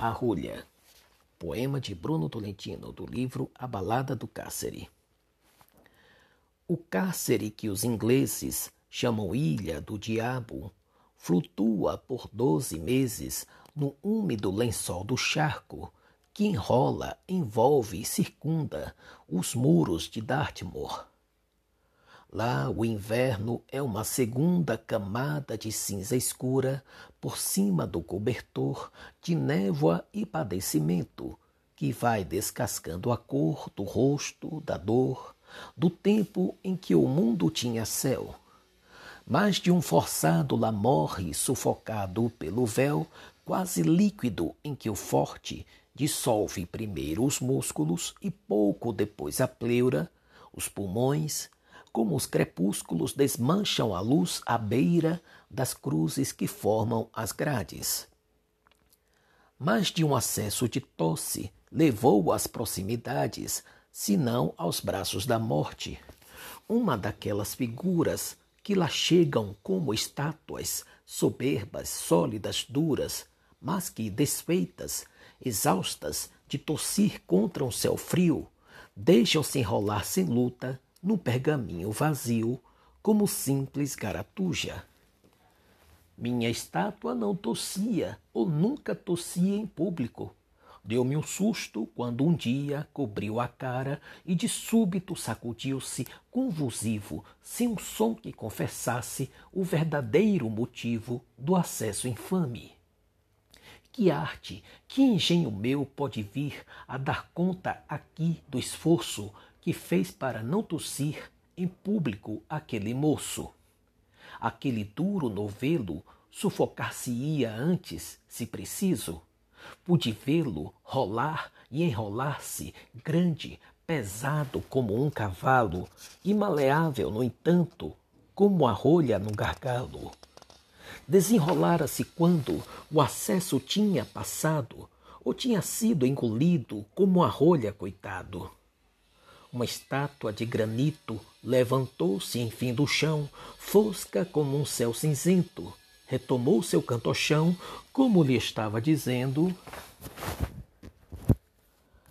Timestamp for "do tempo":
35.74-36.54